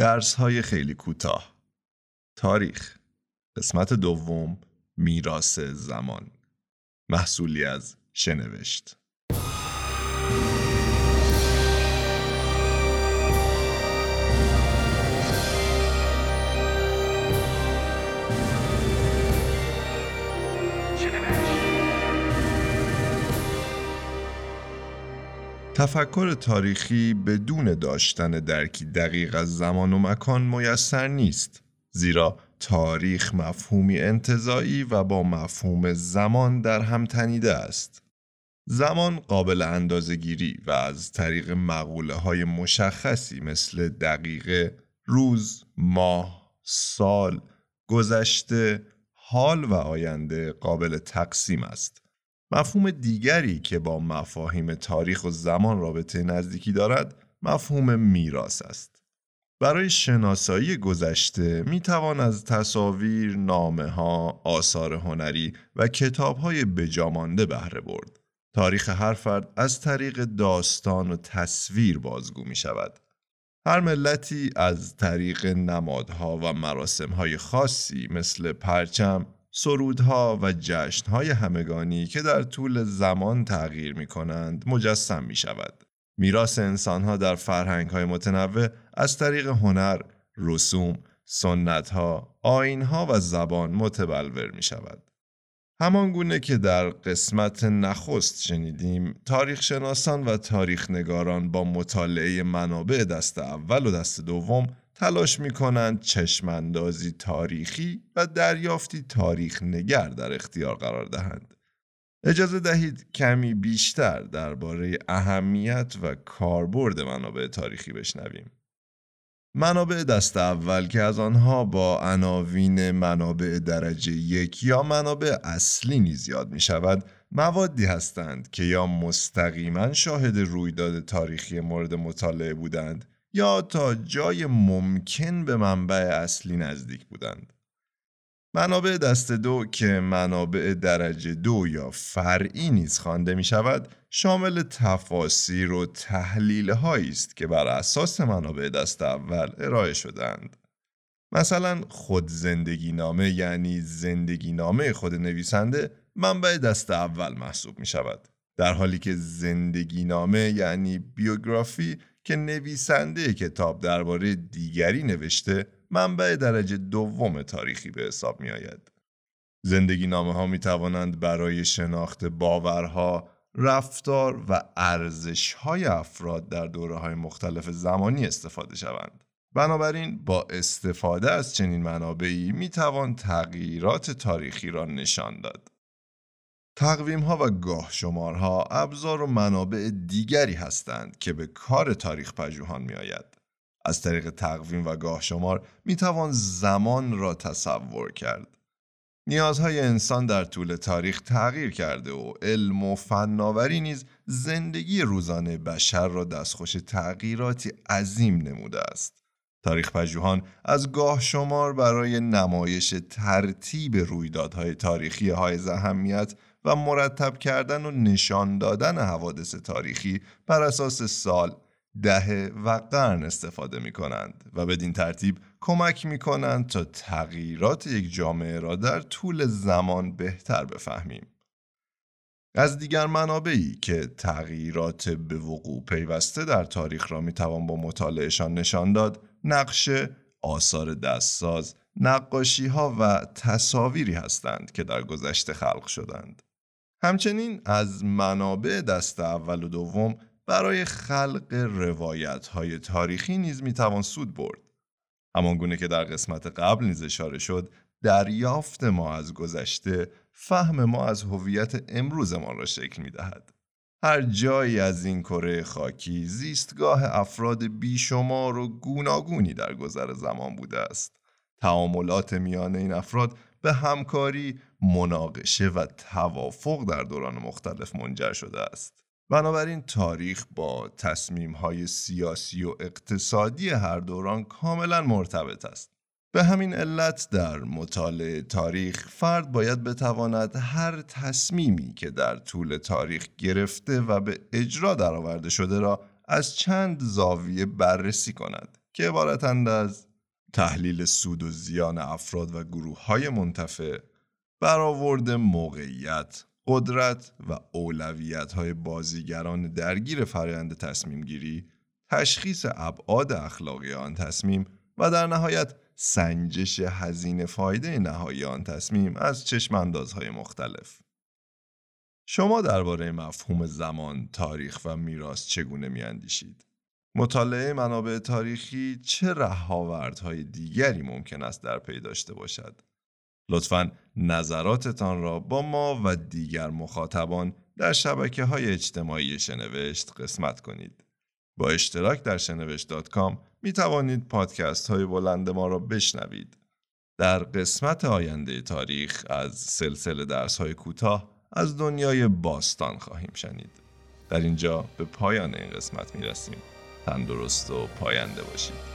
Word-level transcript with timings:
درس 0.00 0.34
های 0.34 0.62
خیلی 0.62 0.94
کوتاه. 0.94 1.56
تاریخ 2.36 2.98
قسمت 3.56 3.92
دوم 3.92 4.60
میراث 4.96 5.58
زمان. 5.58 6.30
محصولی 7.10 7.64
از 7.64 7.96
شنوشت. 8.12 8.99
تفکر 25.74 26.34
تاریخی 26.34 27.14
بدون 27.14 27.74
داشتن 27.74 28.30
درکی 28.30 28.84
دقیق 28.84 29.34
از 29.34 29.56
زمان 29.56 29.92
و 29.92 29.98
مکان 29.98 30.42
میسر 30.42 31.08
نیست 31.08 31.62
زیرا 31.90 32.38
تاریخ 32.60 33.34
مفهومی 33.34 34.00
انتظایی 34.00 34.82
و 34.82 35.04
با 35.04 35.22
مفهوم 35.22 35.92
زمان 35.92 36.60
در 36.60 36.80
هم 36.80 37.04
تنیده 37.04 37.54
است 37.54 38.02
زمان 38.66 39.16
قابل 39.20 39.62
اندازگیری 39.62 40.58
و 40.66 40.70
از 40.70 41.12
طریق 41.12 41.50
مقوله 41.50 42.14
های 42.14 42.44
مشخصی 42.44 43.40
مثل 43.40 43.88
دقیقه، 43.88 44.78
روز، 45.06 45.64
ماه، 45.76 46.52
سال، 46.62 47.40
گذشته، 47.86 48.86
حال 49.12 49.64
و 49.64 49.74
آینده 49.74 50.52
قابل 50.52 50.98
تقسیم 50.98 51.62
است. 51.62 52.02
مفهوم 52.52 52.90
دیگری 52.90 53.60
که 53.60 53.78
با 53.78 53.98
مفاهیم 53.98 54.74
تاریخ 54.74 55.24
و 55.24 55.30
زمان 55.30 55.80
رابطه 55.80 56.22
نزدیکی 56.22 56.72
دارد 56.72 57.14
مفهوم 57.42 57.98
میراث 57.98 58.62
است. 58.62 59.02
برای 59.60 59.90
شناسایی 59.90 60.76
گذشته 60.76 61.62
می 61.62 61.80
توان 61.80 62.20
از 62.20 62.44
تصاویر، 62.44 63.36
نامه 63.36 63.88
ها، 63.88 64.40
آثار 64.44 64.94
هنری 64.94 65.52
و 65.76 65.88
کتاب 65.88 66.38
های 66.38 66.64
بجامانده 66.64 67.46
بهره 67.46 67.80
برد. 67.80 68.20
تاریخ 68.54 68.88
هر 68.88 69.14
فرد 69.14 69.48
از 69.56 69.80
طریق 69.80 70.24
داستان 70.24 71.10
و 71.10 71.16
تصویر 71.16 71.98
بازگو 71.98 72.44
می 72.44 72.56
شود. 72.56 73.00
هر 73.66 73.80
ملتی 73.80 74.50
از 74.56 74.96
طریق 74.96 75.46
نمادها 75.46 76.36
و 76.36 76.52
مراسمهای 76.52 77.36
خاصی 77.36 78.08
مثل 78.10 78.52
پرچم، 78.52 79.26
سرودها 79.52 80.38
و 80.42 80.52
جشنهای 80.52 81.30
همگانی 81.30 82.06
که 82.06 82.22
در 82.22 82.42
طول 82.42 82.84
زمان 82.84 83.44
تغییر 83.44 83.94
می 83.94 84.06
کنند 84.06 84.64
مجسم 84.66 85.24
می 85.24 85.36
شود. 85.36 85.84
میراث 86.18 86.58
انسانها 86.58 87.16
در 87.16 87.34
فرهنگهای 87.34 88.04
متنوع 88.04 88.68
از 88.94 89.18
طریق 89.18 89.46
هنر، 89.46 90.00
رسوم، 90.36 90.98
سنتها، 91.24 92.38
آینها 92.42 93.06
و 93.10 93.20
زبان 93.20 93.70
متبلور 93.70 94.50
می 94.50 94.62
شود. 94.62 95.10
همان 95.80 96.38
که 96.38 96.56
در 96.56 96.90
قسمت 96.90 97.64
نخست 97.64 98.42
شنیدیم 98.42 99.14
تاریخ 99.26 99.62
شناسان 99.62 100.24
و 100.24 100.36
تاریخ 100.36 100.90
نگاران 100.90 101.50
با 101.50 101.64
مطالعه 101.64 102.42
منابع 102.42 103.04
دست 103.04 103.38
اول 103.38 103.86
و 103.86 103.90
دست 103.90 104.20
دوم 104.20 104.66
تلاش 105.00 105.40
می 105.40 105.50
کنند 105.50 106.00
چشماندازی 106.00 107.12
تاریخی 107.12 108.02
و 108.16 108.26
دریافتی 108.26 109.02
تاریخ 109.02 109.62
نگر 109.62 110.08
در 110.08 110.32
اختیار 110.32 110.74
قرار 110.74 111.04
دهند. 111.04 111.54
اجازه 112.24 112.60
دهید 112.60 113.12
کمی 113.14 113.54
بیشتر 113.54 114.22
درباره 114.22 114.98
اهمیت 115.08 115.94
و 116.02 116.14
کاربرد 116.14 117.00
منابع 117.00 117.46
تاریخی 117.46 117.92
بشنویم. 117.92 118.50
منابع 119.56 120.04
دست 120.04 120.36
اول 120.36 120.86
که 120.86 121.02
از 121.02 121.18
آنها 121.18 121.64
با 121.64 122.00
عناوین 122.00 122.90
منابع 122.90 123.58
درجه 123.58 124.12
یک 124.12 124.64
یا 124.64 124.82
منابع 124.82 125.36
اصلی 125.44 126.00
نیز 126.00 126.28
یاد 126.28 126.50
می 126.50 126.60
شود 126.60 127.04
موادی 127.32 127.84
هستند 127.84 128.50
که 128.50 128.62
یا 128.62 128.86
مستقیما 128.86 129.92
شاهد 129.92 130.38
رویداد 130.38 131.04
تاریخی 131.04 131.60
مورد 131.60 131.94
مطالعه 131.94 132.54
بودند 132.54 133.04
یا 133.32 133.62
تا 133.62 133.94
جای 133.94 134.46
ممکن 134.46 135.44
به 135.44 135.56
منبع 135.56 136.20
اصلی 136.22 136.56
نزدیک 136.56 137.06
بودند. 137.06 137.52
منابع 138.54 138.96
دست 138.96 139.32
دو 139.32 139.64
که 139.72 139.86
منابع 139.86 140.74
درجه 140.74 141.34
دو 141.34 141.66
یا 141.68 141.90
فرعی 141.90 142.70
نیز 142.70 142.98
خوانده 142.98 143.34
می 143.34 143.44
شود 143.44 143.88
شامل 144.10 144.62
تفاسیر 144.62 145.72
و 145.72 145.86
تحلیل 145.86 146.70
است 146.70 147.36
که 147.36 147.46
بر 147.46 147.66
اساس 147.66 148.20
منابع 148.20 148.68
دست 148.68 149.02
اول 149.02 149.50
ارائه 149.58 149.92
شدند. 149.92 150.56
مثلا 151.32 151.80
خود 151.88 152.28
زندگی 152.28 152.92
نامه 152.92 153.30
یعنی 153.30 153.80
زندگی 153.80 154.52
نامه 154.52 154.92
خود 154.92 155.14
نویسنده 155.14 155.90
منبع 156.16 156.58
دست 156.58 156.90
اول 156.90 157.38
محسوب 157.38 157.78
می 157.78 157.86
شود. 157.86 158.28
در 158.56 158.72
حالی 158.72 158.98
که 158.98 159.14
زندگی 159.16 160.04
نامه 160.04 160.38
یعنی 160.38 160.98
بیوگرافی 160.98 161.98
که 162.24 162.36
نویسنده 162.36 163.34
کتاب 163.34 163.80
درباره 163.80 164.34
دیگری 164.34 165.02
نوشته 165.02 165.66
منبع 165.90 166.36
درجه 166.36 166.76
دوم 166.76 167.42
تاریخی 167.42 167.90
به 167.90 168.02
حساب 168.02 168.40
می 168.40 168.50
آید. 168.50 168.90
زندگی 169.62 170.06
نامه 170.06 170.32
ها 170.32 170.46
می 170.46 170.58
توانند 170.58 171.20
برای 171.20 171.64
شناخت 171.64 172.24
باورها، 172.24 173.28
رفتار 173.54 174.44
و 174.48 174.62
ارزش 174.76 175.52
های 175.52 175.84
افراد 175.84 176.48
در 176.48 176.66
دوره 176.66 176.96
های 176.96 177.14
مختلف 177.14 177.70
زمانی 177.70 178.26
استفاده 178.26 178.76
شوند. 178.76 179.24
بنابراین 179.54 180.24
با 180.24 180.46
استفاده 180.50 181.30
از 181.30 181.54
چنین 181.54 181.82
منابعی 181.82 182.52
می 182.52 182.68
توان 182.68 183.16
تغییرات 183.16 184.10
تاریخی 184.10 184.70
را 184.70 184.84
نشان 184.84 185.40
داد. 185.40 185.68
تقویم 186.80 187.20
ها 187.20 187.36
و 187.36 187.50
گاه 187.50 187.88
شمارها 187.90 188.62
ابزار 188.62 189.22
و 189.22 189.26
منابع 189.26 189.90
دیگری 189.90 190.54
هستند 190.54 191.18
که 191.18 191.32
به 191.32 191.46
کار 191.46 191.94
تاریخ 191.94 192.34
پژوهان 192.34 192.82
می 192.82 192.94
آید. 192.94 193.24
از 193.84 194.02
طریق 194.02 194.30
تقویم 194.30 194.86
و 194.86 194.96
گاه 194.96 195.20
شمار 195.20 195.66
می 195.84 195.96
توان 195.96 196.32
زمان 196.32 197.18
را 197.18 197.34
تصور 197.34 198.12
کرد. 198.12 198.46
نیازهای 199.26 199.80
انسان 199.80 200.26
در 200.26 200.44
طول 200.44 200.76
تاریخ 200.76 201.20
تغییر 201.20 201.70
کرده 201.70 202.12
و 202.12 202.32
علم 202.42 202.84
و 202.84 202.94
فناوری 202.94 203.80
نیز 203.80 204.04
زندگی 204.26 205.02
روزانه 205.02 205.58
بشر 205.58 206.08
را 206.08 206.24
دستخوش 206.24 206.72
تغییراتی 206.72 207.72
عظیم 207.90 208.36
نموده 208.36 208.80
است. 208.92 209.20
تاریخ 209.62 209.92
پژوهان 209.92 210.42
از 210.64 210.92
گاه 210.92 211.20
شمار 211.20 211.72
برای 211.72 212.20
نمایش 212.20 212.94
ترتیب 213.10 213.96
رویدادهای 213.96 214.74
تاریخی 214.74 215.30
های 215.30 215.58
اهمیت 215.68 216.34
و 216.64 216.76
مرتب 216.76 217.38
کردن 217.38 217.86
و 217.86 217.90
نشان 217.90 218.58
دادن 218.58 218.98
حوادث 218.98 219.54
تاریخی 219.54 220.20
بر 220.46 220.62
اساس 220.62 221.02
سال، 221.02 221.56
دهه 222.02 222.52
و 222.64 222.70
قرن 222.70 223.22
استفاده 223.22 223.78
می 223.78 223.92
کنند 223.92 224.44
و 224.52 224.66
بدین 224.66 224.92
ترتیب 224.92 225.38
کمک 225.60 226.06
می 226.06 226.18
کنند 226.18 226.66
تا 226.66 226.84
تغییرات 226.84 227.86
یک 227.86 228.12
جامعه 228.12 228.58
را 228.58 228.76
در 228.76 229.00
طول 229.00 229.46
زمان 229.46 230.16
بهتر 230.16 230.64
بفهمیم. 230.64 231.26
از 232.54 232.78
دیگر 232.78 233.06
منابعی 233.06 233.74
که 233.74 234.06
تغییرات 234.06 235.08
به 235.08 235.38
وقوع 235.38 235.84
پیوسته 235.84 236.44
در 236.44 236.64
تاریخ 236.64 237.12
را 237.12 237.20
می 237.20 237.32
توان 237.32 237.66
با 237.66 237.76
مطالعهشان 237.76 238.54
نشان 238.54 238.92
داد، 238.92 239.22
نقشه، 239.44 240.16
آثار 240.42 240.94
دستساز، 240.94 241.74
نقاشی 241.96 242.66
ها 242.66 242.96
و 243.00 243.26
تصاویری 243.34 244.14
هستند 244.14 244.72
که 244.72 244.84
در 244.84 245.02
گذشته 245.02 245.54
خلق 245.54 245.86
شدند. 245.86 246.42
همچنین 247.02 247.60
از 247.64 248.04
منابع 248.04 248.80
دست 248.80 249.20
اول 249.20 249.62
و 249.62 249.68
دوم 249.68 250.16
برای 250.46 250.84
خلق 250.84 251.54
روایت 251.54 252.46
های 252.46 252.78
تاریخی 252.78 253.38
نیز 253.38 253.62
می‌توان 253.62 254.02
سود 254.02 254.34
برد. 254.34 254.60
همان 255.36 255.56
گونه 255.56 255.76
که 255.76 255.88
در 255.88 256.04
قسمت 256.04 256.46
قبل 256.46 256.84
نیز 256.84 257.02
اشاره 257.02 257.38
شد 257.38 257.70
دریافت 258.02 258.84
ما 258.84 259.14
از 259.14 259.34
گذشته 259.34 260.10
فهم 260.32 260.84
ما 260.84 261.06
از 261.06 261.22
هویت 261.22 261.82
امروزمان 261.88 262.56
را 262.56 262.64
شکل 262.64 263.02
می 263.02 263.10
دهد. 263.10 263.52
هر 264.02 264.22
جایی 264.22 264.80
از 264.80 265.04
این 265.04 265.22
کره 265.22 265.62
خاکی 265.62 266.26
زیستگاه 266.26 267.04
افراد 267.04 267.78
بیشمار 267.80 268.58
و 268.58 268.68
گوناگونی 268.68 269.54
در 269.54 269.74
گذر 269.74 270.12
زمان 270.12 270.56
بوده 270.56 270.78
است. 270.78 271.16
تعاملات 271.60 272.32
میان 272.32 272.76
این 272.76 272.92
افراد 272.92 273.38
به 273.62 273.72
همکاری، 273.72 274.60
مناقشه 274.82 275.68
و 275.68 275.86
توافق 275.86 276.84
در 276.84 277.02
دوران 277.02 277.34
مختلف 277.34 277.96
منجر 277.96 278.32
شده 278.32 278.60
است. 278.60 279.04
بنابراین 279.30 279.82
تاریخ 279.82 280.44
با 280.54 280.88
تصمیم 280.88 281.52
های 281.52 281.86
سیاسی 281.86 282.64
و 282.64 282.74
اقتصادی 282.80 283.68
هر 283.68 284.00
دوران 284.00 284.44
کاملا 284.44 285.02
مرتبط 285.02 285.64
است. 285.64 285.90
به 286.32 286.44
همین 286.44 286.74
علت 286.74 287.28
در 287.32 287.58
مطالعه 287.58 288.42
تاریخ 288.42 289.08
فرد 289.08 289.52
باید 289.52 289.84
بتواند 289.84 290.56
هر 290.56 291.02
تصمیمی 291.02 291.94
که 291.94 292.10
در 292.10 292.36
طول 292.36 292.76
تاریخ 292.76 293.26
گرفته 293.38 294.00
و 294.00 294.20
به 294.20 294.40
اجرا 294.52 294.94
درآورده 294.94 295.50
شده 295.50 295.78
را 295.78 296.00
از 296.28 296.56
چند 296.56 297.00
زاویه 297.02 297.66
بررسی 297.66 298.32
کند. 298.32 298.78
که 298.92 299.08
عبارتند 299.08 299.68
از 299.68 300.06
تحلیل 300.52 301.04
سود 301.04 301.42
و 301.42 301.50
زیان 301.50 301.98
افراد 301.98 302.54
و 302.54 302.64
گروه 302.64 303.04
های 303.04 303.28
منتفع 303.28 303.98
برآورد 304.60 305.30
موقعیت 305.30 306.44
قدرت 306.66 307.32
و 307.48 307.58
اولویت 307.72 308.52
های 308.52 308.74
بازیگران 308.74 309.72
درگیر 309.72 310.24
فرایند 310.24 310.76
تصمیم 310.76 311.20
گیری 311.20 311.68
تشخیص 312.10 312.66
ابعاد 312.68 313.32
اخلاقی 313.32 313.92
آن 313.92 314.14
تصمیم 314.14 314.66
و 314.98 315.10
در 315.10 315.26
نهایت 315.26 315.74
سنجش 315.94 316.80
هزینه 316.80 317.46
فایده 317.46 317.98
نهایی 317.98 318.44
آن 318.44 318.64
تصمیم 318.64 319.16
از 319.16 319.44
چشم 319.44 319.74
اندازهای 319.74 320.30
مختلف 320.30 321.00
شما 322.26 322.60
درباره 322.60 323.12
مفهوم 323.12 323.66
زمان، 323.66 324.28
تاریخ 324.32 324.80
و 324.84 324.96
میراث 324.96 325.46
چگونه 325.46 325.88
میاندیشید؟ 325.88 326.69
مطالعه 327.14 327.72
منابع 327.72 328.18
تاریخی 328.18 329.00
چه 329.04 329.34
رهاوردهای 329.34 330.44
دیگری 330.44 331.02
ممکن 331.02 331.42
است 331.42 331.62
در 331.62 331.78
پی 331.78 332.00
داشته 332.00 332.34
باشد؟ 332.34 332.82
لطفا 333.50 333.92
نظراتتان 334.16 335.22
را 335.22 335.38
با 335.38 335.62
ما 335.62 336.00
و 336.04 336.16
دیگر 336.16 336.70
مخاطبان 336.70 337.54
در 337.76 337.92
شبکه 337.92 338.44
های 338.44 338.72
اجتماعی 338.72 339.38
شنوشت 339.38 340.20
قسمت 340.20 340.60
کنید. 340.60 341.04
با 341.56 341.70
اشتراک 341.70 342.22
در 342.22 342.38
شنوشت.com 342.38 343.36
می 343.62 343.72
توانید 343.72 344.28
پادکست 344.28 344.90
های 344.90 345.04
بلند 345.04 345.50
ما 345.50 345.66
را 345.66 345.78
بشنوید. 345.78 346.56
در 347.18 347.38
قسمت 347.38 348.04
آینده 348.04 348.60
تاریخ 348.60 349.24
از 349.30 349.58
سلسله 349.58 350.24
درس 350.24 350.56
های 350.56 350.74
کوتاه 350.74 351.30
از 351.52 351.76
دنیای 351.76 352.28
باستان 352.28 352.98
خواهیم 352.98 353.32
شنید. 353.34 353.70
در 354.28 354.40
اینجا 354.40 354.84
به 354.98 355.04
پایان 355.04 355.54
این 355.54 355.70
قسمت 355.70 356.14
می 356.14 356.26
رسیم. 356.26 356.56
تندرست 357.06 357.70
و 357.70 357.86
پاینده 357.86 358.42
باشید. 358.42 358.90